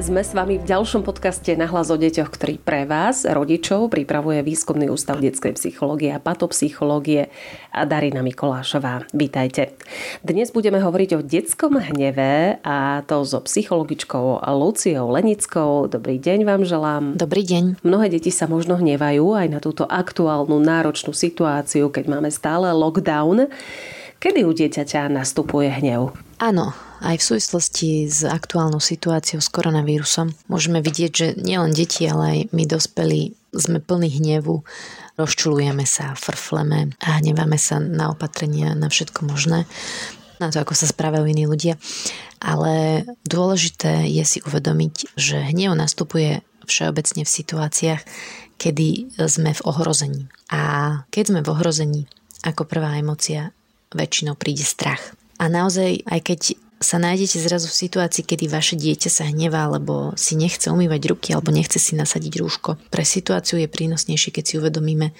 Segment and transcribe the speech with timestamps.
[0.00, 4.40] Sme s vami v ďalšom podcaste na hlas o deťoch, ktorý pre vás, rodičov, pripravuje
[4.40, 7.28] Výskumný ústav detskej psychológie a patopsychológie
[7.68, 9.04] a Darina Mikolášová.
[9.12, 9.76] Vítajte.
[10.24, 15.92] Dnes budeme hovoriť o detskom hneve a to so psychologičkou Luciou Lenickou.
[15.92, 17.04] Dobrý deň vám želám.
[17.20, 17.84] Dobrý deň.
[17.84, 23.52] Mnohé deti sa možno hnevajú aj na túto aktuálnu náročnú situáciu, keď máme stále lockdown.
[24.20, 26.12] Kedy u dieťaťa nastupuje hnev?
[26.36, 32.24] Áno, aj v súvislosti s aktuálnou situáciou s koronavírusom môžeme vidieť, že nielen deti, ale
[32.28, 34.60] aj my dospelí sme plní hnevu,
[35.16, 39.64] rozčulujeme sa, frfleme a hneváme sa na opatrenia, na všetko možné,
[40.36, 41.80] na to, ako sa správajú iní ľudia.
[42.44, 48.02] Ale dôležité je si uvedomiť, že hnev nastupuje všeobecne v situáciách,
[48.60, 50.28] kedy sme v ohrození.
[50.52, 50.62] A
[51.08, 52.02] keď sme v ohrození,
[52.44, 53.56] ako prvá emocia
[53.94, 55.14] väčšinou príde strach.
[55.40, 56.40] A naozaj, aj keď
[56.80, 61.28] sa nájdete zrazu v situácii, kedy vaše dieťa sa hnevá, alebo si nechce umývať ruky,
[61.36, 62.80] alebo nechce si nasadiť rúško.
[62.88, 65.12] Pre situáciu je prínosnejšie, keď si uvedomíme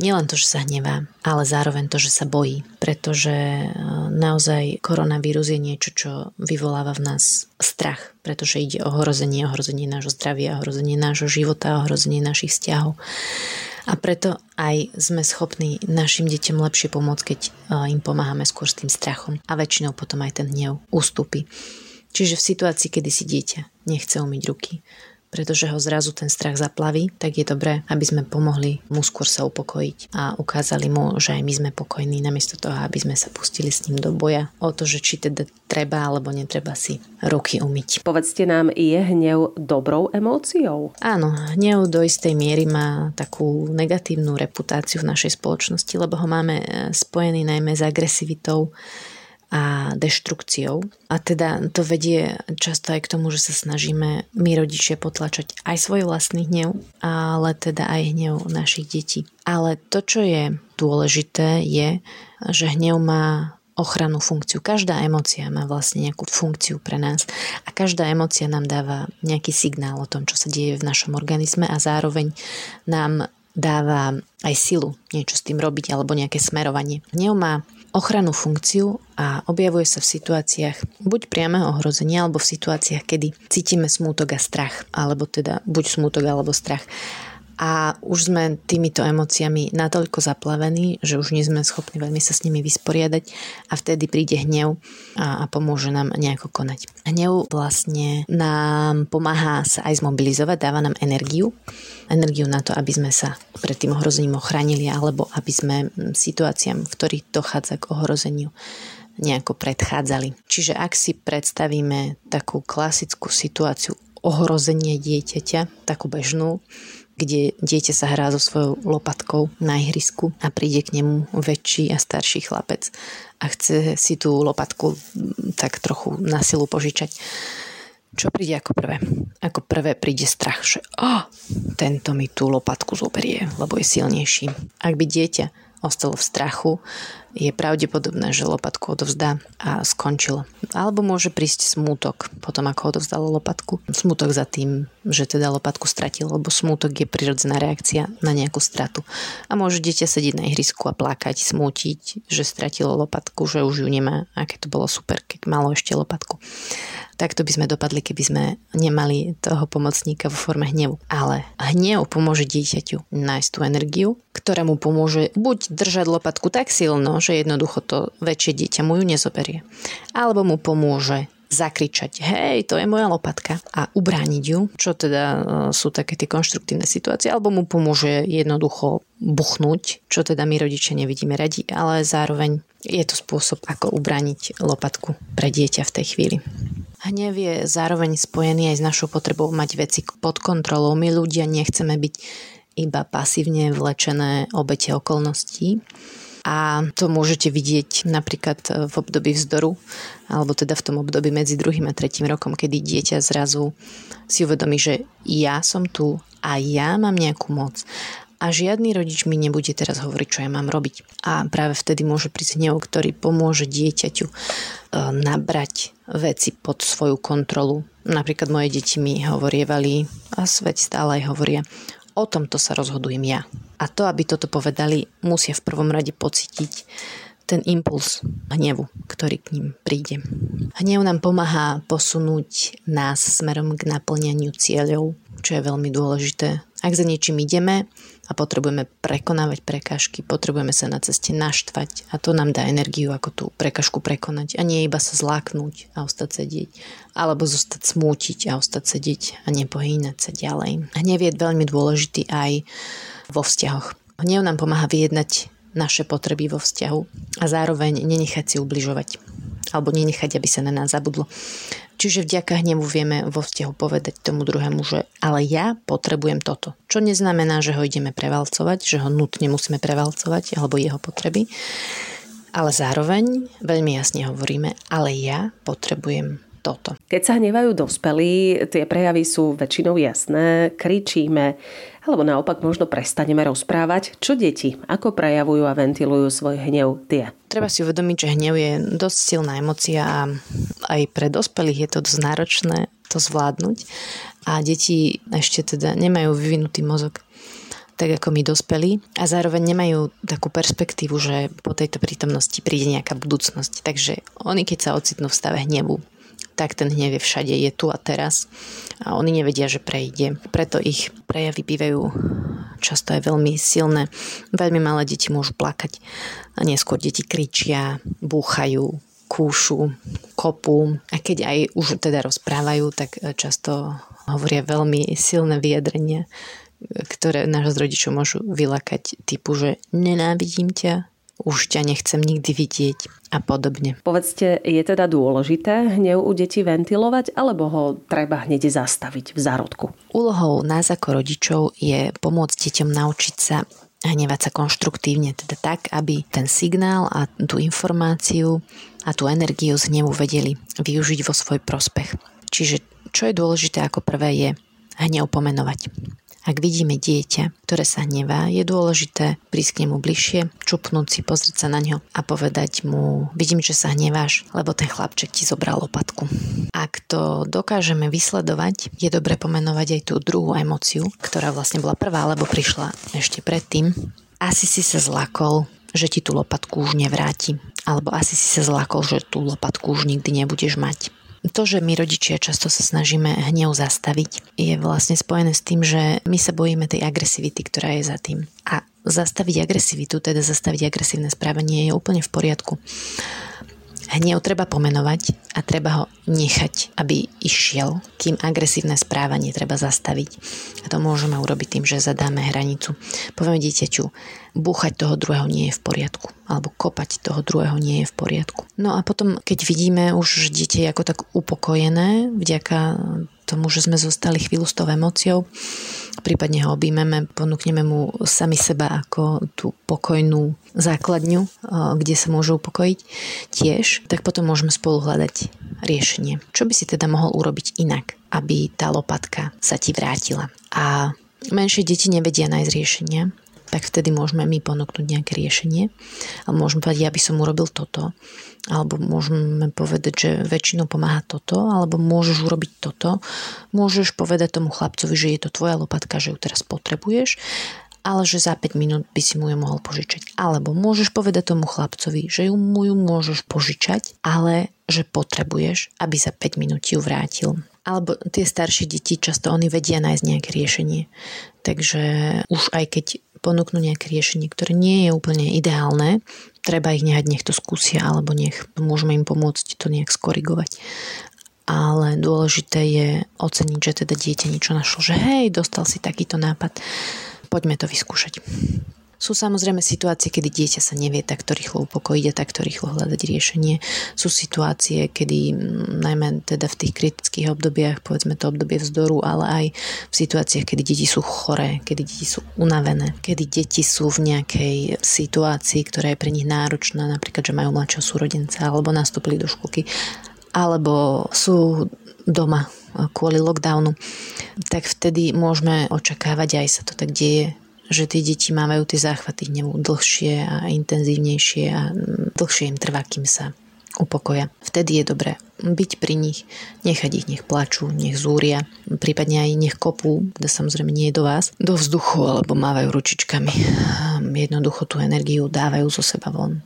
[0.00, 2.64] nielen to, že sa hnevá, ale zároveň to, že sa bojí.
[2.80, 3.68] Pretože e,
[4.16, 6.10] naozaj koronavírus je niečo, čo
[6.40, 12.24] vyvoláva v nás strach, pretože ide o ohrozenie, ohrozenie nášho zdravia, ohrozenie nášho života, ohrozenie
[12.24, 12.96] našich vzťahov.
[13.90, 17.40] A preto aj sme schopní našim deťom lepšie pomôcť, keď
[17.90, 19.42] im pomáhame skôr s tým strachom.
[19.50, 21.50] A väčšinou potom aj ten hnev ústupí.
[22.12, 24.84] Čiže v situácii, kedy si dieťa nechce umyť ruky,
[25.32, 29.48] pretože ho zrazu ten strach zaplaví, tak je dobré, aby sme pomohli mu skôr sa
[29.48, 33.72] upokojiť a ukázali mu, že aj my sme pokojní, namiesto toho, aby sme sa pustili
[33.72, 38.04] s ním do boja o to, že či teda treba alebo netreba si ruky umyť.
[38.04, 40.92] Povedzte nám, je hnev dobrou emóciou?
[41.00, 46.60] Áno, hnev do istej miery má takú negatívnu reputáciu v našej spoločnosti, lebo ho máme
[46.60, 48.76] e, spojený najmä s agresivitou,
[49.52, 50.80] a deštrukciou.
[51.12, 55.76] A teda to vedie často aj k tomu, že sa snažíme my rodičia potlačať aj
[55.76, 59.28] svoj vlastný hnev, ale teda aj hnev našich detí.
[59.44, 62.00] Ale to, čo je dôležité, je,
[62.48, 64.60] že hnev má ochrannú funkciu.
[64.60, 67.24] Každá emócia má vlastne nejakú funkciu pre nás
[67.64, 71.64] a každá emócia nám dáva nejaký signál o tom, čo sa deje v našom organizme
[71.64, 72.36] a zároveň
[72.84, 77.04] nám dáva aj silu niečo s tým robiť alebo nejaké smerovanie.
[77.12, 83.04] Hnev má ochrannú funkciu a objavuje sa v situáciách buď priameho ohrozenia alebo v situáciách,
[83.04, 86.82] kedy cítime smútok a strach, alebo teda buď smútok alebo strach
[87.62, 92.42] a už sme týmito emóciami natoľko zaplavení, že už nie sme schopní veľmi sa s
[92.42, 93.22] nimi vysporiadať
[93.70, 94.82] a vtedy príde hnev
[95.14, 96.90] a, a pomôže nám nejako konať.
[97.06, 101.54] Hnev vlastne nám pomáha sa aj zmobilizovať, dáva nám energiu,
[102.10, 105.76] energiu na to, aby sme sa pred tým ohrozením ochránili alebo aby sme
[106.18, 108.50] situáciám, v ktorých dochádza k ohrozeniu,
[109.22, 110.34] nejako predchádzali.
[110.50, 116.62] Čiže ak si predstavíme takú klasickú situáciu ohrozenie dieťaťa, takú bežnú,
[117.18, 122.00] kde dieťa sa hrá so svojou lopatkou na ihrisku a príde k nemu väčší a
[122.00, 122.88] starší chlapec
[123.42, 124.96] a chce si tú lopatku
[125.58, 127.12] tak trochu na silu požičať.
[128.12, 129.00] Čo príde ako prvé?
[129.40, 131.24] Ako prvé príde strach, že oh,
[131.80, 134.52] tento mi tú lopatku zoberie, lebo je silnejší.
[134.84, 135.46] Ak by dieťa
[135.80, 136.72] ostalo v strachu,
[137.32, 140.44] je pravdepodobné, že lopatku odovzdá a skončil.
[140.76, 143.80] Alebo môže prísť smútok potom, ako odovzdalo lopatku.
[143.88, 149.00] Smútok za tým, že teda lopatku stratil, lebo smútok je prirodzená reakcia na nejakú stratu.
[149.48, 153.88] A môže dieťa sedieť na ihrisku a plakať, smútiť, že stratilo lopatku, že už ju
[153.88, 154.28] nemá.
[154.36, 156.36] Aké to bolo super, keď malo ešte lopatku.
[157.22, 158.44] Takto by sme dopadli, keby sme
[158.74, 160.98] nemali toho pomocníka vo forme hnevu.
[161.06, 167.21] Ale hnev pomôže dieťaťu nájsť tú energiu, ktorá mu pomôže buď držať lopatku tak silno,
[167.22, 169.62] že jednoducho to väčšie dieťa mu ju nezoberie.
[170.10, 175.38] Alebo mu pomôže zakričať, hej, to je moja lopatka a ubrániť ju, čo teda e,
[175.76, 181.36] sú také tie konštruktívne situácie, alebo mu pomôže jednoducho buchnúť, čo teda my rodičia nevidíme
[181.36, 186.36] radi, ale zároveň je to spôsob, ako ubrániť lopatku pre dieťa v tej chvíli.
[187.04, 190.96] Hnev je zároveň spojený aj s našou potrebou mať veci pod kontrolou.
[190.96, 192.14] My ľudia nechceme byť
[192.80, 195.84] iba pasívne vlečené obete okolností,
[196.42, 199.78] a to môžete vidieť napríklad v období vzdoru,
[200.26, 203.70] alebo teda v tom období medzi druhým a tretím rokom, kedy dieťa zrazu
[204.26, 207.86] si uvedomí, že ja som tu a ja mám nejakú moc
[208.42, 211.22] a žiadny rodič mi nebude teraz hovoriť, čo ja mám robiť.
[211.22, 214.32] A práve vtedy môže prísť hnev, ktorý pomôže dieťaťu e,
[215.14, 217.86] nabrať veci pod svoju kontrolu.
[218.02, 221.62] Napríklad moje deti mi hovorievali, a svet stále aj hovoria,
[222.14, 223.40] o tomto sa rozhodujem ja.
[223.80, 226.86] A to, aby toto povedali, musia v prvom rade pocítiť
[227.46, 230.22] ten impuls hnevu, ktorý k ním príde.
[230.78, 236.62] Hnev nám pomáha posunúť nás smerom k naplňaniu cieľov, čo je veľmi dôležité.
[236.82, 237.90] Ak za niečím ideme
[238.32, 243.28] a potrebujeme prekonávať prekážky, potrebujeme sa na ceste naštvať a to nám dá energiu, ako
[243.28, 246.70] tú prekažku prekonať a nie iba sa zláknúť a ostať sedieť,
[247.12, 250.96] alebo zostať smútiť a ostať sedieť a nepohýnať sa ďalej.
[250.96, 252.64] Hnev je veľmi dôležitý aj
[253.28, 253.92] vo vzťahoch.
[254.16, 257.00] Hnev nám pomáha vyjednať naše potreby vo vzťahu
[257.36, 259.20] a zároveň nenechať si ubližovať
[259.72, 261.28] alebo nenechať, aby sa na nás zabudlo.
[262.02, 266.74] Čiže vďaka hnevu vieme vo vzťahu povedať tomu druhému, že ale ja potrebujem toto.
[266.90, 271.46] Čo neznamená, že ho ideme prevalcovať, že ho nutne musíme prevalcovať alebo jeho potreby,
[272.50, 276.98] ale zároveň veľmi jasne hovoríme, ale ja potrebujem toto.
[277.06, 281.54] Keď sa hnevajú dospelí, tie prejavy sú väčšinou jasné, kričíme,
[282.02, 284.18] alebo naopak možno prestaneme rozprávať.
[284.18, 284.74] Čo deti?
[284.90, 287.30] Ako prejavujú a ventilujú svoj hnev tie?
[287.46, 290.20] Treba si uvedomiť, že hnev je dosť silná emocia a
[290.90, 293.86] aj pre dospelých je to dosť náročné to zvládnuť.
[294.48, 297.22] A deti ešte teda nemajú vyvinutý mozog
[297.92, 303.14] tak ako my dospelí a zároveň nemajú takú perspektívu, že po tejto prítomnosti príde nejaká
[303.14, 303.84] budúcnosť.
[303.86, 306.02] Takže oni keď sa ocitnú v stave hnevu,
[306.54, 308.46] tak ten hnev je všade, je tu a teraz
[309.02, 310.38] a oni nevedia, že prejde.
[310.54, 312.00] Preto ich prejavy bývajú
[312.82, 314.10] často aj veľmi silné.
[314.54, 316.02] Veľmi malé deti môžu plakať
[316.58, 318.98] a neskôr deti kričia, búchajú,
[319.30, 319.96] kúšu,
[320.36, 323.96] kopu a keď aj už teda rozprávajú, tak často
[324.28, 326.28] hovoria veľmi silné vyjadrenia,
[326.84, 331.08] ktoré náš rodičov môžu vylakať typu, že nenávidím ťa,
[331.42, 332.98] už ťa nechcem nikdy vidieť
[333.32, 333.98] a podobne.
[334.04, 339.86] Povedzte, je teda dôležité hnev u detí ventilovať, alebo ho treba hneď zastaviť v zárodku?
[340.12, 343.64] Úlohou nás ako rodičov je pomôcť deťom naučiť sa
[344.02, 348.58] hnevať sa konštruktívne, teda tak, aby ten signál a tú informáciu
[349.06, 352.18] a tú energiu z hnevu vedeli využiť vo svoj prospech.
[352.50, 352.82] Čiže
[353.14, 354.50] čo je dôležité ako prvé je
[354.98, 355.88] hnev pomenovať.
[356.42, 361.62] Ak vidíme dieťa, ktoré sa hnevá, je dôležité prísť k nemu bližšie, čupnúť si, pozrieť
[361.62, 365.78] sa na ňo a povedať mu, vidím, že sa hneváš, lebo ten chlapček ti zobral
[365.78, 366.26] lopatku.
[366.74, 372.26] Ak to dokážeme vysledovať, je dobre pomenovať aj tú druhú emociu, ktorá vlastne bola prvá,
[372.26, 373.94] lebo prišla ešte predtým.
[374.42, 377.62] Asi si sa zlakol, že ti tú lopatku už nevráti.
[377.86, 381.14] Alebo asi si sa zlakol, že tú lopatku už nikdy nebudeš mať
[381.50, 386.22] to, že my rodičia často sa snažíme hnev zastaviť, je vlastne spojené s tým, že
[386.22, 388.46] my sa bojíme tej agresivity, ktorá je za tým.
[388.62, 392.78] A zastaviť agresivitu, teda zastaviť agresívne správanie je úplne v poriadku.
[394.12, 400.30] Hnev treba pomenovať a treba ho nechať, aby išiel, kým agresívne správanie treba zastaviť.
[400.84, 402.92] A to môžeme urobiť tým, že zadáme hranicu.
[403.32, 404.04] Povieme dieťaťu,
[404.52, 408.68] búchať toho druhého nie je v poriadku, alebo kopať toho druhého nie je v poriadku.
[408.76, 413.00] No a potom, keď vidíme už, dieťa ako tak upokojené vďaka
[413.52, 415.44] tomu, že sme zostali chvíľu s tou emóciou,
[416.24, 421.44] prípadne ho objímeme, ponúkneme mu sami seba ako tú pokojnú základňu,
[422.00, 422.98] kde sa môže upokojiť
[423.52, 425.52] tiež, tak potom môžeme spolu hľadať
[425.84, 426.40] riešenie.
[426.56, 430.48] Čo by si teda mohol urobiť inak, aby tá lopatka sa ti vrátila?
[430.72, 431.12] A
[431.52, 433.22] menšie deti nevedia nájsť riešenia,
[433.72, 435.88] tak vtedy môžeme my ponúknuť nejaké riešenie.
[436.44, 438.12] A môžeme povedať, ja by som urobil toto.
[438.70, 443.18] Alebo môžeme povedať, že väčšinou pomáha toto, alebo môžeš urobiť toto.
[443.74, 447.42] Môžeš povedať tomu chlapcovi, že je to tvoja lopatka, že ju teraz potrebuješ
[448.02, 450.34] ale že za 5 minút by si mu ju mohol požičať.
[450.34, 456.16] Alebo môžeš povedať tomu chlapcovi, že ju mu ju môžeš požičať, ale že potrebuješ, aby
[456.18, 457.62] za 5 minút ju vrátil.
[457.86, 461.06] Alebo tie staršie deti často oni vedia nájsť nejaké riešenie.
[461.62, 462.02] Takže
[462.50, 463.06] už aj keď
[463.42, 466.22] ponúknú nejaké riešenie, ktoré nie je úplne ideálne,
[466.62, 470.78] treba ich nehať, nech to skúsia, alebo nech môžeme im pomôcť to nejak skorigovať.
[471.66, 473.08] Ale dôležité je
[473.38, 476.78] oceniť, že teda dieťa niečo našlo, že hej, dostal si takýto nápad,
[477.50, 478.38] poďme to vyskúšať.
[479.22, 483.78] Sú samozrejme situácie, kedy dieťa sa nevie takto rýchlo upokojiť a takto rýchlo hľadať riešenie.
[484.18, 485.54] Sú situácie, kedy
[486.02, 489.66] najmä teda v tých kritických obdobiach, povedzme to obdobie vzdoru, ale aj
[490.10, 494.98] v situáciách, kedy deti sú choré, kedy deti sú unavené, kedy deti sú v nejakej
[494.98, 499.86] situácii, ktorá je pre nich náročná, napríklad, že majú mladšieho súrodenca alebo nastúpili do školky,
[500.50, 501.86] alebo sú
[502.26, 502.66] doma
[503.14, 503.94] kvôli lockdownu,
[504.66, 507.54] tak vtedy môžeme očakávať, aj sa to tak deje,
[507.92, 511.92] že tie deti mávajú tie záchvaty hnevu dlhšie a intenzívnejšie a
[512.34, 513.52] dlhšie im trvá, kým sa
[514.00, 514.48] upokoja.
[514.64, 515.32] Vtedy je dobré
[515.62, 516.42] byť pri nich,
[516.82, 518.66] nechať ich, nech plačú, nech zúria,
[518.98, 523.54] prípadne aj nech kopú, to samozrejme nie je do vás, do vzduchu alebo mávajú ručičkami.
[524.34, 526.60] Jednoducho tú energiu dávajú zo seba von.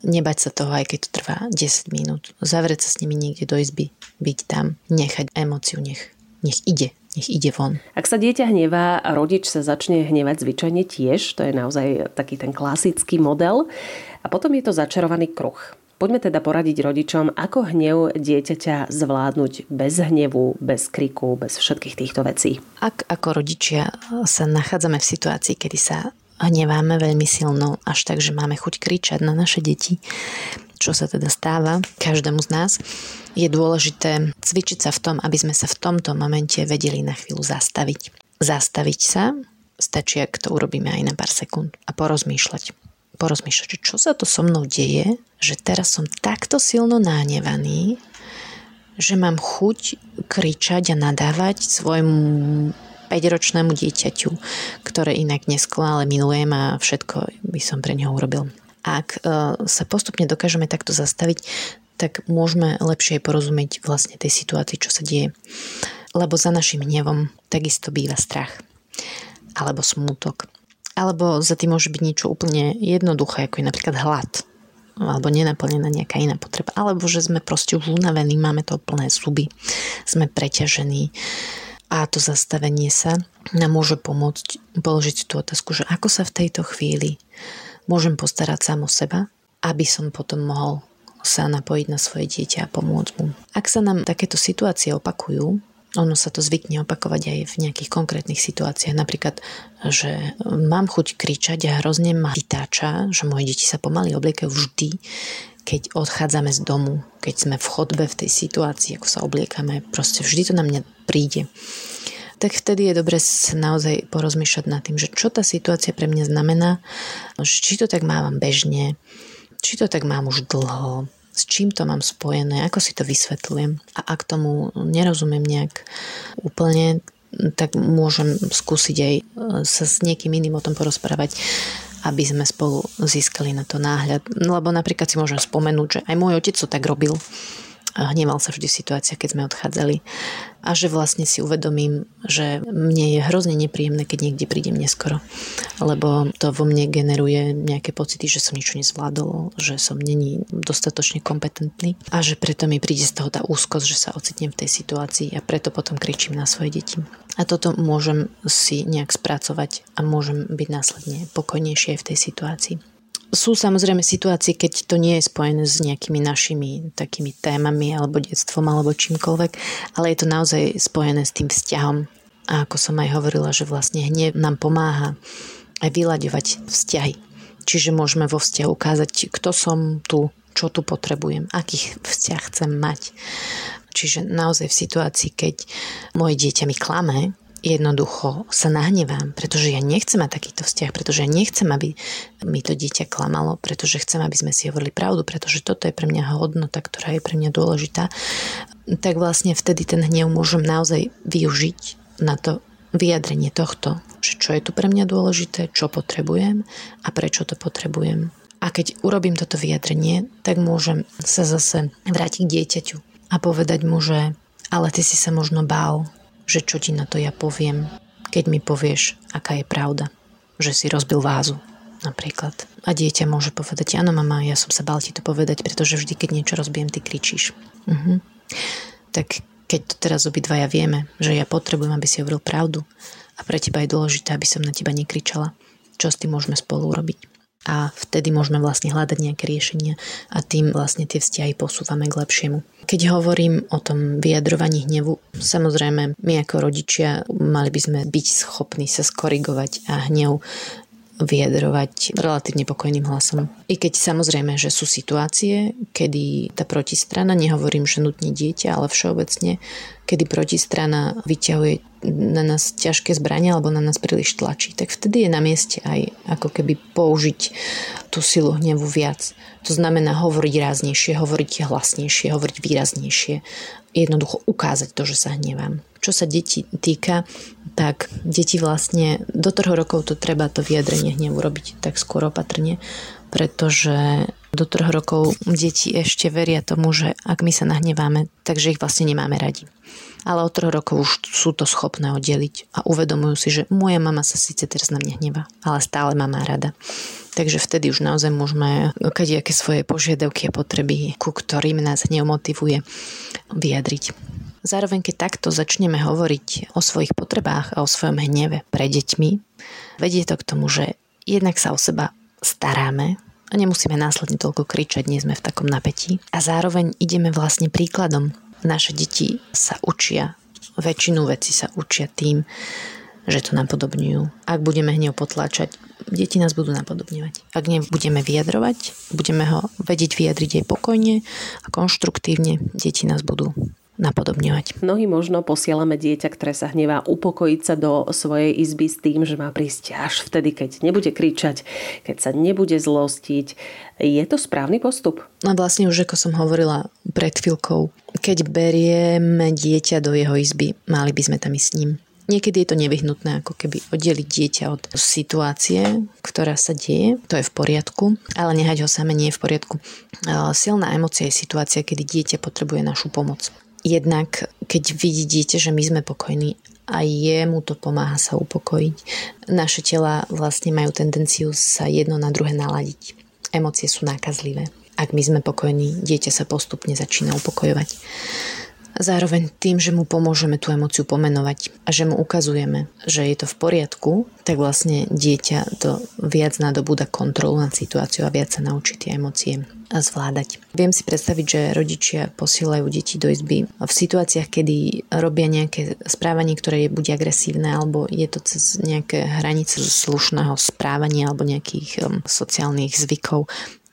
[0.00, 2.32] Nebať sa toho, aj keď to trvá 10 minút.
[2.40, 7.28] Zavrieť sa s nimi niekde do izby, byť tam, nechať emóciu, nech, nech ide, nech
[7.30, 7.82] ide von.
[7.98, 12.54] Ak sa dieťa hnevá, rodič sa začne hnevať zvyčajne tiež, to je naozaj taký ten
[12.54, 13.66] klasický model.
[14.22, 15.58] A potom je to začarovaný kruh.
[16.00, 22.24] Poďme teda poradiť rodičom, ako hnev dieťaťa zvládnuť bez hnevu, bez kriku, bez všetkých týchto
[22.24, 22.56] vecí.
[22.80, 23.92] Ak ako rodičia
[24.24, 29.20] sa nachádzame v situácii, kedy sa hneváme veľmi silno, až tak, že máme chuť kričať
[29.20, 30.00] na naše deti,
[30.80, 32.72] čo sa teda stáva každému z nás,
[33.36, 37.44] je dôležité cvičiť sa v tom, aby sme sa v tomto momente vedeli na chvíľu
[37.44, 38.16] zastaviť.
[38.40, 39.36] Zastaviť sa,
[39.76, 42.72] stačí, ak to urobíme aj na pár sekúnd a porozmýšľať.
[43.20, 48.00] Porozmýšľať, čo sa to so mnou deje, že teraz som takto silno nahnevaný,
[48.96, 52.72] že mám chuť kričať a nadávať svojmu
[53.12, 54.30] 5-ročnému dieťaťu,
[54.86, 58.48] ktoré inak nesklo, ale milujem a všetko by som pre neho urobil.
[58.86, 61.44] Ak e, sa postupne dokážeme takto zastaviť,
[62.00, 65.36] tak môžeme lepšie porozumieť vlastne tej situácii, čo sa deje.
[66.16, 68.50] Lebo za našim hnevom takisto býva strach.
[69.52, 70.48] Alebo smútok.
[70.96, 74.32] Alebo za tým môže byť niečo úplne jednoduché, ako je napríklad hlad
[75.00, 79.48] alebo nenaplnená nejaká iná potreba, alebo že sme proste už unavení, máme to plné zuby,
[80.04, 81.08] sme preťažení,
[81.90, 83.18] a to zastavenie sa
[83.50, 87.18] nám môže pomôcť položiť tú otázku, že ako sa v tejto chvíli
[87.86, 89.30] môžem postarať sám o seba,
[89.64, 90.84] aby som potom mohol
[91.20, 93.32] sa napojiť na svoje dieťa a pomôcť mu.
[93.52, 95.60] Ak sa nám takéto situácie opakujú,
[95.98, 98.94] ono sa to zvykne opakovať aj v nejakých konkrétnych situáciách.
[98.94, 99.42] Napríklad,
[99.90, 104.90] že mám chuť kričať a hrozne ma vytáča, že moje deti sa pomaly obliekajú vždy,
[105.66, 110.22] keď odchádzame z domu, keď sme v chodbe v tej situácii, ako sa obliekame, proste
[110.22, 111.50] vždy to na mňa príde.
[112.40, 113.20] Tak vtedy je dobre
[113.52, 116.80] naozaj porozmýšľať nad tým, že čo tá situácia pre mňa znamená,
[117.44, 118.96] či to tak mávam bežne,
[119.60, 121.04] či to tak mám už dlho,
[121.36, 123.76] s čím to mám spojené, ako si to vysvetľujem.
[123.96, 125.84] A ak tomu nerozumiem nejak
[126.40, 127.04] úplne,
[127.54, 129.14] tak môžem skúsiť aj
[129.62, 131.36] sa s niekým iným o tom porozprávať
[132.00, 134.24] aby sme spolu získali na to náhľad.
[134.32, 137.12] Lebo napríklad si môžem spomenúť, že aj môj otec to tak robil.
[137.94, 140.02] Hneval sa vždy situácia, keď sme odchádzali.
[140.60, 145.24] A že vlastne si uvedomím, že mne je hrozne nepríjemné, keď niekde prídem neskoro.
[145.80, 151.24] Lebo to vo mne generuje nejaké pocity, že som niečo nezvládol, že som není dostatočne
[151.24, 154.68] kompetentný a že preto mi príde z toho tá úzkosť, že sa ocitnem v tej
[154.84, 157.00] situácii a preto potom kričím na svoje deti.
[157.40, 162.76] A toto môžem si nejak spracovať a môžem byť následne pokojnejšie v tej situácii.
[163.30, 168.66] Sú samozrejme situácie, keď to nie je spojené s nejakými našimi takými témami alebo detstvom
[168.66, 169.52] alebo čímkoľvek,
[169.94, 172.10] ale je to naozaj spojené s tým vzťahom.
[172.50, 175.14] A ako som aj hovorila, že vlastne hnev nám pomáha
[175.78, 177.14] aj vyľaďovať vzťahy.
[177.62, 183.14] Čiže môžeme vo vzťahu ukázať, kto som tu, čo tu potrebujem, aký vzťah chcem mať.
[183.94, 185.54] Čiže naozaj v situácii, keď
[186.18, 187.18] moje dieťa mi klame,
[187.60, 191.94] jednoducho sa nahnevám, pretože ja nechcem mať takýto vzťah, pretože ja nechcem, aby
[192.44, 196.08] mi to dieťa klamalo, pretože chcem, aby sme si hovorili pravdu, pretože toto je pre
[196.08, 198.08] mňa hodnota, ktorá je pre mňa dôležitá,
[199.00, 201.80] tak vlastne vtedy ten hnev môžem naozaj využiť
[202.24, 206.66] na to vyjadrenie tohto, že čo je tu pre mňa dôležité, čo potrebujem
[207.06, 208.34] a prečo to potrebujem.
[208.60, 212.96] A keď urobím toto vyjadrenie, tak môžem sa zase vrátiť k dieťaťu
[213.32, 214.36] a povedať mu, že
[214.70, 216.06] ale ty si sa možno bál,
[216.50, 217.86] že čo ti na to ja poviem,
[218.34, 220.10] keď mi povieš, aká je pravda,
[220.58, 221.62] že si rozbil vázu
[222.02, 222.52] napríklad.
[222.82, 226.18] A dieťa môže povedať, áno mama, ja som sa bál ti to povedať, pretože vždy,
[226.18, 227.54] keď niečo rozbijem, ty kričíš.
[227.86, 228.18] Uh-huh.
[229.14, 232.82] Tak keď to teraz obidvaja vieme, že ja potrebujem, aby si hovoril pravdu
[233.38, 235.54] a pre teba je dôležité, aby som na teba nekričala,
[236.00, 240.00] čo s tým môžeme spolu urobiť a vtedy môžeme vlastne hľadať nejaké riešenia
[240.32, 242.64] a tým vlastne tie vzťahy posúvame k lepšiemu.
[242.88, 248.88] Keď hovorím o tom vyjadrovaní hnevu, samozrejme my ako rodičia mali by sme byť schopní
[248.88, 250.40] sa skorigovať a hnev
[251.20, 253.52] vyjadrovať relatívne pokojným hlasom.
[253.68, 259.60] I keď samozrejme, že sú situácie, kedy tá protistrana, nehovorím, že nutne dieťa, ale všeobecne,
[260.08, 265.30] kedy protistrana vyťahuje na nás ťažké zbranie alebo na nás príliš tlačí, tak vtedy je
[265.30, 267.40] na mieste aj ako keby použiť
[268.08, 269.36] tú silu hnevu viac.
[269.68, 273.34] To znamená hovoriť ráznejšie, hovoriť hlasnejšie, hovoriť výraznejšie.
[273.92, 275.84] Jednoducho ukázať to, že sa hnevám.
[276.00, 277.28] Čo sa detí týka,
[277.76, 282.80] tak deti vlastne do troch rokov to treba to vyjadrenie hnevu robiť tak skôr opatrne,
[283.28, 288.82] pretože Do troch rokov deti ešte veria tomu, že ak my sa nahneváme, takže ich
[288.82, 289.70] vlastne nemáme radi.
[290.26, 294.26] Ale od troch rokov už sú to schopné oddeliť a uvedomujú si, že moja mama
[294.26, 296.74] sa síce teraz na mňa hnevá, ale stále ma rada.
[297.38, 302.82] Takže vtedy už naozaj môžeme kadejaké svoje požiadavky a potreby, ku ktorým nás neomotivuje,
[303.54, 304.12] vyjadriť.
[304.60, 309.30] Zároveň, keď takto začneme hovoriť o svojich potrebách a o svojom hneve pre deťmi,
[310.02, 312.12] vedie to k tomu, že jednak sa o seba
[312.44, 313.16] staráme
[313.50, 316.22] a nemusíme následne toľko kričať, nie sme v takom napätí.
[316.30, 318.30] A zároveň ideme vlastne príkladom.
[318.62, 320.36] Naše deti sa učia,
[320.78, 322.46] väčšinu vecí sa učia tým,
[323.28, 324.46] že to napodobňujú.
[324.48, 325.76] Ak budeme hnev potláčať,
[326.08, 327.52] deti nás budú napodobňovať.
[327.52, 331.14] Ak nebudeme vyjadrovať, budeme ho vedieť vyjadriť aj pokojne
[331.64, 333.52] a konštruktívne, deti nás budú
[334.00, 334.80] napodobňovať.
[334.80, 339.36] Mnohí možno posielame dieťa, ktoré sa hnevá, upokojiť sa do svojej izby s tým, že
[339.36, 341.62] má prísť až vtedy, keď nebude kričať,
[342.08, 343.54] keď sa nebude zlostiť.
[344.00, 345.20] Je to správny postup?
[345.44, 347.92] No vlastne už ako som hovorila pred chvíľkou,
[348.24, 351.92] keď berieme dieťa do jeho izby, mali by sme tam ísť s ním.
[352.30, 357.42] Niekedy je to nevyhnutné, ako keby oddeliť dieťa od situácie, ktorá sa deje, to je
[357.42, 359.74] v poriadku, ale nehať ho same nie je v poriadku.
[360.54, 363.50] Silná emocia je situácia, kedy dieťa potrebuje našu pomoc
[363.82, 366.54] jednak keď vidí dieťa, že my sme pokojní
[366.90, 368.96] a jemu to pomáha sa upokojiť.
[369.50, 373.14] Naše tela vlastne majú tendenciu sa jedno na druhé naladiť.
[373.54, 374.70] Emócie sú nákazlivé.
[374.94, 377.88] Ak my sme pokojní, dieťa sa postupne začína upokojovať.
[379.00, 383.46] Zároveň tým, že mu pomôžeme tú emociu pomenovať a že mu ukazujeme, že je to
[383.48, 384.12] v poriadku,
[384.44, 389.64] tak vlastne dieťa to viac nadobúda kontrolu nad situáciou a viac sa naučí tie emócie
[389.88, 390.62] zvládať.
[390.76, 396.54] Viem si predstaviť, že rodičia posielajú deti do izby v situáciách, kedy robia nejaké správanie,
[396.54, 402.22] ktoré je buď agresívne, alebo je to cez nejaké hranice slušného správania alebo nejakých um,
[402.22, 403.50] sociálnych zvykov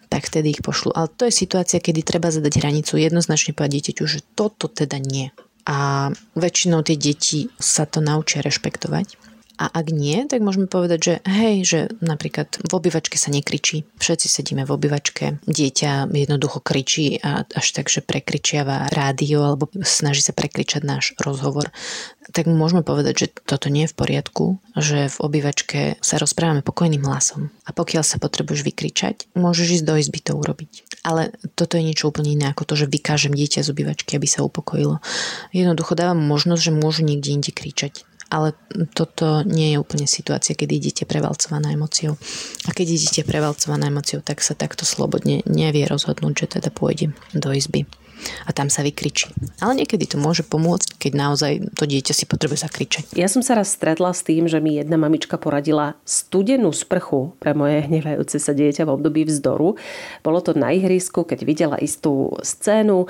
[0.08, 0.96] tak vtedy ich pošlu.
[0.96, 5.32] Ale to je situácia, kedy treba zadať hranicu, jednoznačne povedať dieťaťu, že toto teda nie.
[5.68, 6.10] A
[6.40, 9.20] väčšinou tie deti sa to naučia rešpektovať.
[9.58, 13.90] A ak nie, tak môžeme povedať, že hej, že napríklad v obývačke sa nekričí.
[13.98, 15.42] Všetci sedíme v obývačke.
[15.50, 21.74] Dieťa jednoducho kričí a až tak, že prekričiava rádio alebo snaží sa prekričať náš rozhovor.
[22.38, 24.46] Tak môžeme povedať, že toto nie je v poriadku,
[24.78, 27.50] že v obývačke sa rozprávame pokojným hlasom.
[27.66, 31.02] A pokiaľ sa potrebuješ vykričať, môžeš ísť do izby to urobiť.
[31.02, 34.46] Ale toto je niečo úplne iné ako to, že vykážem dieťa z obývačky, aby sa
[34.46, 35.02] upokojilo.
[35.50, 38.54] Jednoducho dávam možnosť, že môžu niekde inde kričať ale
[38.94, 42.20] toto nie je úplne situácia, kedy idete prevalcovaná emociou.
[42.68, 47.50] A keď idete prevalcovaná emociou, tak sa takto slobodne nevie rozhodnúť, že teda pôjde do
[47.56, 47.88] izby
[48.46, 49.30] a tam sa vykričí.
[49.62, 53.04] Ale niekedy to môže pomôcť, keď naozaj to dieťa si potrebuje zakričať.
[53.14, 57.54] Ja som sa raz stretla s tým, že mi jedna mamička poradila studenú sprchu pre
[57.54, 59.78] moje hnevajúce sa dieťa v období vzdoru.
[60.26, 63.06] Bolo to na ihrisku, keď videla istú scénu,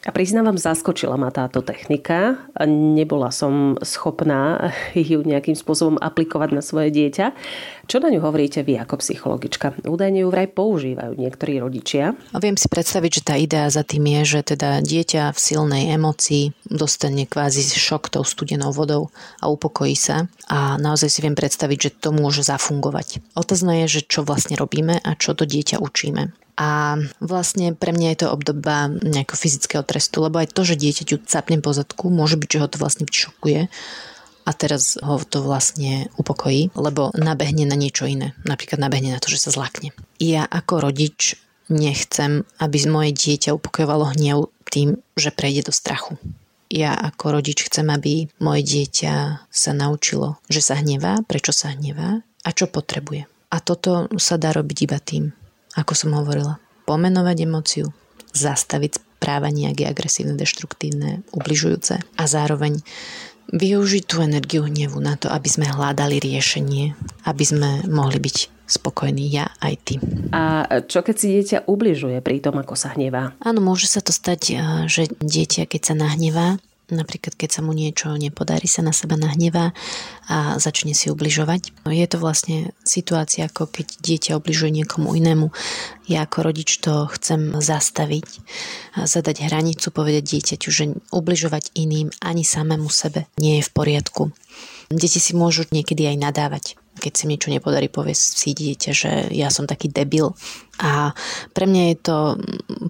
[0.00, 2.40] a priznávam, zaskočila ma táto technika.
[2.64, 7.36] Nebola som schopná ju nejakým spôsobom aplikovať na svoje dieťa.
[7.84, 9.76] Čo na ňu hovoríte vy ako psychologička?
[9.84, 12.16] Údajne ju vraj používajú niektorí rodičia.
[12.32, 15.92] A viem si predstaviť, že tá idea za tým je, že teda dieťa v silnej
[15.92, 19.12] emocii dostane kvázi šok tou studenou vodou
[19.44, 20.32] a upokojí sa.
[20.48, 23.20] A naozaj si viem predstaviť, že to môže zafungovať.
[23.36, 26.32] Otázne je, že čo vlastne robíme a čo to dieťa učíme.
[26.56, 31.22] A vlastne pre mňa je to obdoba nejakého fyzického trestu, lebo aj to, že dieťaťu
[31.24, 33.70] capne po zadku, môže byť, že ho to vlastne šokuje
[34.44, 38.34] a teraz ho to vlastne upokojí, lebo nabehne na niečo iné.
[38.42, 39.94] Napríklad nabehne na to, že sa zlakne.
[40.18, 41.36] Ja ako rodič
[41.70, 46.18] nechcem, aby moje dieťa upokojovalo hnev tým, že prejde do strachu.
[46.70, 52.22] Ja ako rodič chcem, aby moje dieťa sa naučilo, že sa hnevá, prečo sa hnevá
[52.46, 53.26] a čo potrebuje.
[53.50, 55.34] A toto sa dá robiť iba tým,
[55.76, 57.86] ako som hovorila, pomenovať emóciu,
[58.34, 62.80] zastaviť správanie, ak je agresívne, deštruktívne, ubližujúce a zároveň
[63.52, 66.94] využiť tú energiu hnevu na to, aby sme hľadali riešenie,
[67.26, 68.36] aby sme mohli byť
[68.70, 69.94] spokojní ja aj ty.
[70.30, 73.34] A čo keď si dieťa ubližuje pri tom, ako sa hnevá?
[73.42, 77.70] Áno, môže sa to stať, eh, že dieťa, keď sa nahnevá, Napríklad, keď sa mu
[77.70, 79.70] niečo nepodarí, sa na seba nahnevá
[80.26, 81.86] a začne si ubližovať.
[81.86, 85.54] Je to vlastne situácia, ako keď dieťa obližuje niekomu inému.
[86.10, 88.42] Ja ako rodič to chcem zastaviť,
[88.98, 94.22] zadať hranicu, povedať dieťaťu, že ubližovať iným ani samému sebe nie je v poriadku.
[94.90, 99.48] Deti si môžu niekedy aj nadávať keď sa niečo nepodarí, povie si dieťa, že ja
[99.48, 100.36] som taký debil.
[100.80, 101.12] A
[101.52, 102.16] pre mňa je to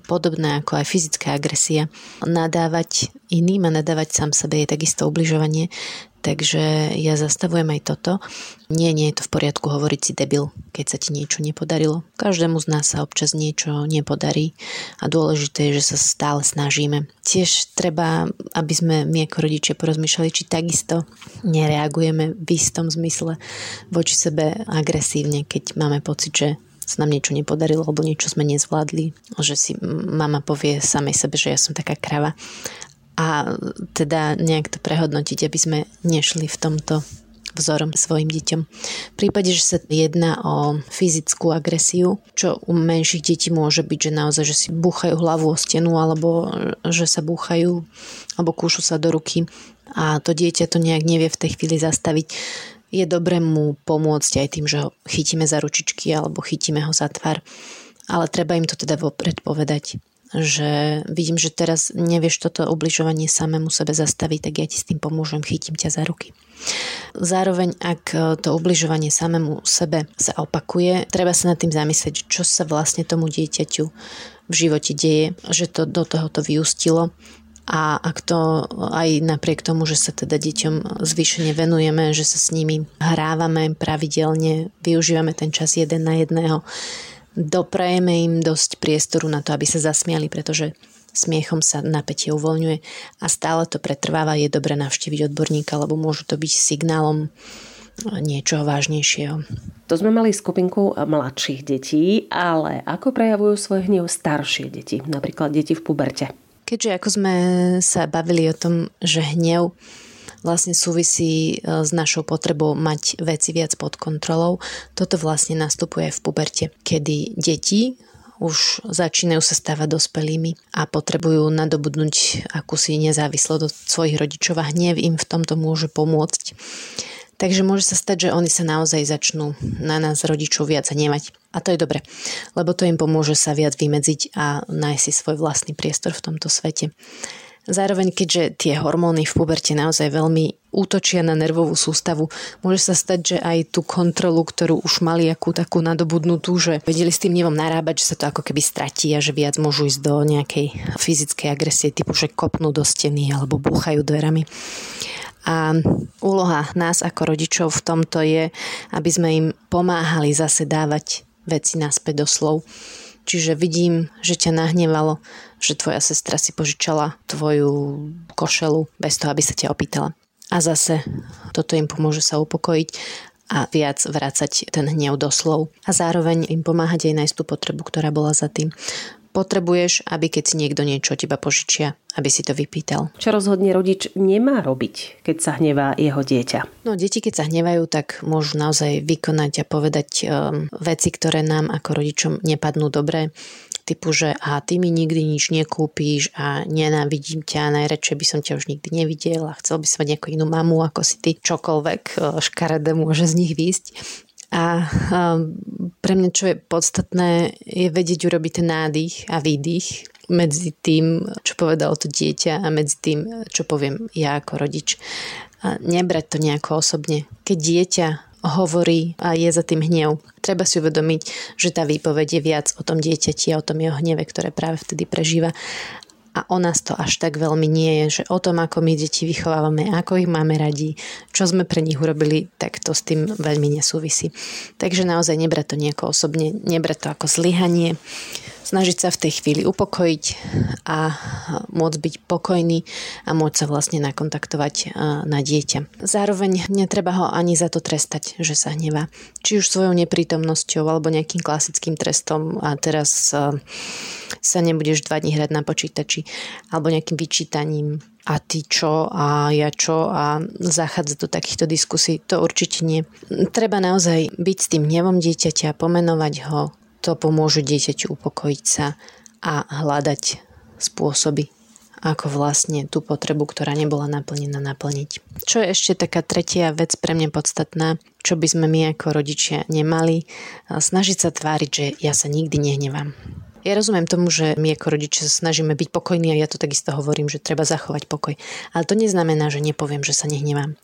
[0.06, 1.86] podobné ako aj fyzická agresia.
[2.22, 5.70] Nadávať iným a nadávať sám sebe je takisto ubližovanie.
[6.20, 8.12] Takže ja zastavujem aj toto.
[8.68, 12.04] Nie, nie je to v poriadku hovoriť si debil, keď sa ti niečo nepodarilo.
[12.20, 14.52] Každému z nás sa občas niečo nepodarí
[15.00, 17.08] a dôležité je, že sa stále snažíme.
[17.24, 21.08] Tiež treba, aby sme my ako rodičia porozmýšľali, či takisto
[21.40, 23.40] nereagujeme v istom zmysle
[23.88, 26.48] voči sebe agresívne, keď máme pocit, že
[26.90, 29.72] sa nám niečo nepodarilo alebo niečo sme nezvládli, že si
[30.10, 32.34] mama povie samej sebe, že ja som taká krava
[33.20, 33.52] a
[33.92, 35.78] teda nejak to prehodnotiť, aby sme
[36.08, 37.04] nešli v tomto
[37.52, 38.60] vzorom svojim deťom.
[38.64, 44.12] V prípade, že sa jedná o fyzickú agresiu, čo u menších detí môže byť, že
[44.14, 46.48] naozaj, že si búchajú hlavu o stenu alebo
[46.86, 47.84] že sa búchajú
[48.38, 49.44] alebo kúšu sa do ruky
[49.92, 52.30] a to dieťa to nejak nevie v tej chvíli zastaviť,
[52.90, 57.10] je dobré mu pomôcť aj tým, že ho chytíme za ručičky alebo chytíme ho za
[57.10, 57.42] tvar.
[58.10, 60.02] Ale treba im to teda vopred povedať
[60.34, 65.02] že vidím, že teraz nevieš toto ubližovanie samému sebe zastaviť, tak ja ti s tým
[65.02, 66.30] pomôžem, chytím ťa za ruky.
[67.16, 68.14] Zároveň, ak
[68.44, 73.26] to ubližovanie samému sebe sa opakuje, treba sa nad tým zamyslieť, čo sa vlastne tomu
[73.26, 73.84] dieťaťu
[74.50, 77.10] v živote deje, že to do toho to vyústilo
[77.70, 82.50] a ak to aj napriek tomu, že sa teda deťom zvýšene venujeme, že sa s
[82.50, 86.66] nimi hrávame pravidelne, využívame ten čas jeden na jedného,
[87.36, 90.74] doprajeme im dosť priestoru na to, aby sa zasmiali, pretože
[91.10, 92.76] smiechom sa napätie uvoľňuje
[93.22, 97.30] a stále to pretrváva, je dobre navštíviť odborníka, lebo môžu to byť signálom
[98.00, 99.44] niečoho vážnejšieho.
[99.90, 105.74] To sme mali skupinku mladších detí, ale ako prejavujú svoj hnev staršie deti, napríklad deti
[105.76, 106.32] v puberte?
[106.64, 107.34] Keďže ako sme
[107.82, 109.74] sa bavili o tom, že hnev
[110.42, 114.58] vlastne súvisí e, s našou potrebou mať veci viac pod kontrolou.
[114.96, 118.00] Toto vlastne nastupuje v puberte, kedy deti
[118.40, 124.96] už začínajú sa stávať dospelými a potrebujú nadobudnúť akúsi nezávislosť od svojich rodičov a hnev
[124.96, 126.56] im v tomto môže pomôcť.
[127.40, 131.32] Takže môže sa stať, že oni sa naozaj začnú na nás rodičov viac hnevať.
[131.56, 132.04] A to je dobre,
[132.52, 136.52] lebo to im pomôže sa viac vymedziť a nájsť si svoj vlastný priestor v tomto
[136.52, 136.92] svete.
[137.68, 142.32] Zároveň, keďže tie hormóny v puberte naozaj veľmi útočia na nervovú sústavu,
[142.64, 147.12] môže sa stať, že aj tú kontrolu, ktorú už mali akú takú nadobudnutú, že vedeli
[147.12, 150.00] s tým nevom narábať, že sa to ako keby stratí a že viac môžu ísť
[150.00, 154.48] do nejakej fyzickej agresie, typu, že kopnú do steny alebo búchajú dverami.
[155.44, 155.76] A
[156.24, 158.48] úloha nás ako rodičov v tomto je,
[158.88, 162.64] aby sme im pomáhali zase dávať veci naspäť do slov
[163.30, 165.20] Čiže vidím, že ťa nahnevalo,
[165.60, 167.70] že tvoja sestra si požičala tvoju
[168.34, 170.16] košelu bez toho, aby sa ťa opýtala.
[170.50, 171.04] A zase
[171.54, 172.88] toto im pomôže sa upokojiť
[173.50, 175.70] a viac vrácať ten hnev do slov.
[175.86, 178.74] A zároveň im pomáhať aj nájsť tú potrebu, ktorá bola za tým
[179.30, 183.14] potrebuješ, aby keď si niekto niečo teba požičia, aby si to vypýtal.
[183.16, 186.82] Čo rozhodne rodič nemá robiť, keď sa hnevá jeho dieťa?
[186.82, 191.70] No, deti, keď sa hnevajú, tak môžu naozaj vykonať a povedať um, veci, ktoré nám
[191.70, 193.30] ako rodičom nepadnú dobre
[193.90, 198.56] typu, že a ty mi nikdy nič nekúpíš a nenávidím ťa, najradšej by som ťa
[198.56, 202.02] už nikdy nevidel a chcel by som mať nejakú inú mamu ako si ty, čokoľvek
[202.16, 203.86] uh, škaredé môže z nich výjsť.
[204.50, 204.82] A
[206.02, 211.54] pre mňa, čo je podstatné, je vedieť urobiť ten nádych a výdych medzi tým, čo
[211.54, 214.98] povedalo to dieťa a medzi tým, čo poviem ja ako rodič.
[215.62, 217.30] A nebrať to nejako osobne.
[217.46, 218.08] Keď dieťa
[218.44, 220.20] hovorí a je za tým hnev.
[220.40, 221.20] Treba si uvedomiť,
[221.60, 224.80] že tá výpoveď je viac o tom dieťati a o tom jeho hneve, ktoré práve
[224.80, 225.52] vtedy prežíva
[226.30, 229.26] a o nás to až tak veľmi nie je, že o tom, ako my deti
[229.26, 230.94] vychovávame, ako ich máme radi,
[231.34, 234.30] čo sme pre nich urobili, tak to s tým veľmi nesúvisí.
[234.78, 237.98] Takže naozaj nebrať to nejako osobne, nebrať to ako zlyhanie,
[238.70, 240.24] snažiť sa v tej chvíli upokojiť
[240.86, 241.18] a
[241.74, 242.86] môcť byť pokojný
[243.26, 244.94] a môcť sa vlastne nakontaktovať
[245.26, 246.06] na dieťa.
[246.06, 249.10] Zároveň netreba ho ani za to trestať, že sa hnevá.
[249.42, 253.34] Či už svojou neprítomnosťou alebo nejakým klasickým trestom a teraz
[254.40, 256.22] sa nebudeš dva dní hrať na počítači
[256.70, 257.98] alebo nejakým vyčítaním
[258.30, 263.02] a ty čo a ja čo a zachádzať do takýchto diskusí, to určite nie.
[263.50, 266.70] Treba naozaj byť s tým hnevom dieťaťa, pomenovať ho,
[267.00, 268.96] to pomôže dieťaťu upokojiť sa
[269.40, 270.44] a hľadať
[270.80, 271.48] spôsoby,
[272.00, 275.20] ako vlastne tú potrebu, ktorá nebola naplnená, naplniť.
[275.44, 279.68] Čo je ešte taká tretia vec pre mňa podstatná, čo by sme my ako rodičia
[279.68, 280.24] nemali,
[280.68, 283.16] snažiť sa tváriť, že ja sa nikdy nehnevám.
[283.60, 286.96] Ja rozumiem tomu, že my ako rodičia sa snažíme byť pokojní a ja to takisto
[286.96, 288.40] hovorím, že treba zachovať pokoj.
[288.72, 290.80] Ale to neznamená, že nepoviem, že sa nehnevám.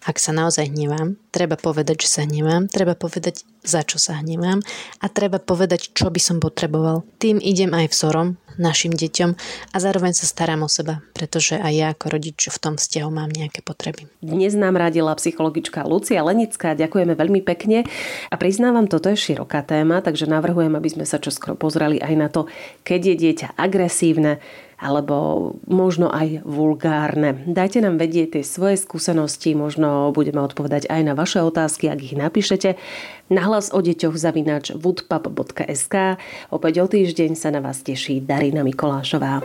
[0.00, 4.64] Ak sa naozaj hnevám, treba povedať, že sa hnevám, treba povedať, za čo sa hnevám
[5.04, 7.04] a treba povedať, čo by som potreboval.
[7.20, 9.30] Tým idem aj vzorom našim deťom
[9.72, 13.28] a zároveň sa starám o seba, pretože aj ja ako rodič v tom vzťahu mám
[13.28, 14.08] nejaké potreby.
[14.24, 16.72] Dnes nám radila psychologička Lucia Lenická.
[16.72, 17.84] Ďakujeme veľmi pekne
[18.32, 22.28] a priznávam, toto je široká téma, takže navrhujem, aby sme sa čoskoro pozreli aj na
[22.32, 22.48] to,
[22.84, 24.40] keď je dieťa agresívne,
[24.80, 27.44] alebo možno aj vulgárne.
[27.44, 32.16] Dajte nám vedieť tie svoje skúsenosti, možno budeme odpovedať aj na vaše otázky, ak ich
[32.16, 32.80] napíšete.
[33.28, 36.16] Nahlas o deťoch zavináč woodpub.sk.
[36.50, 39.44] Opäť o týždeň sa na vás teší Darina Mikolášová.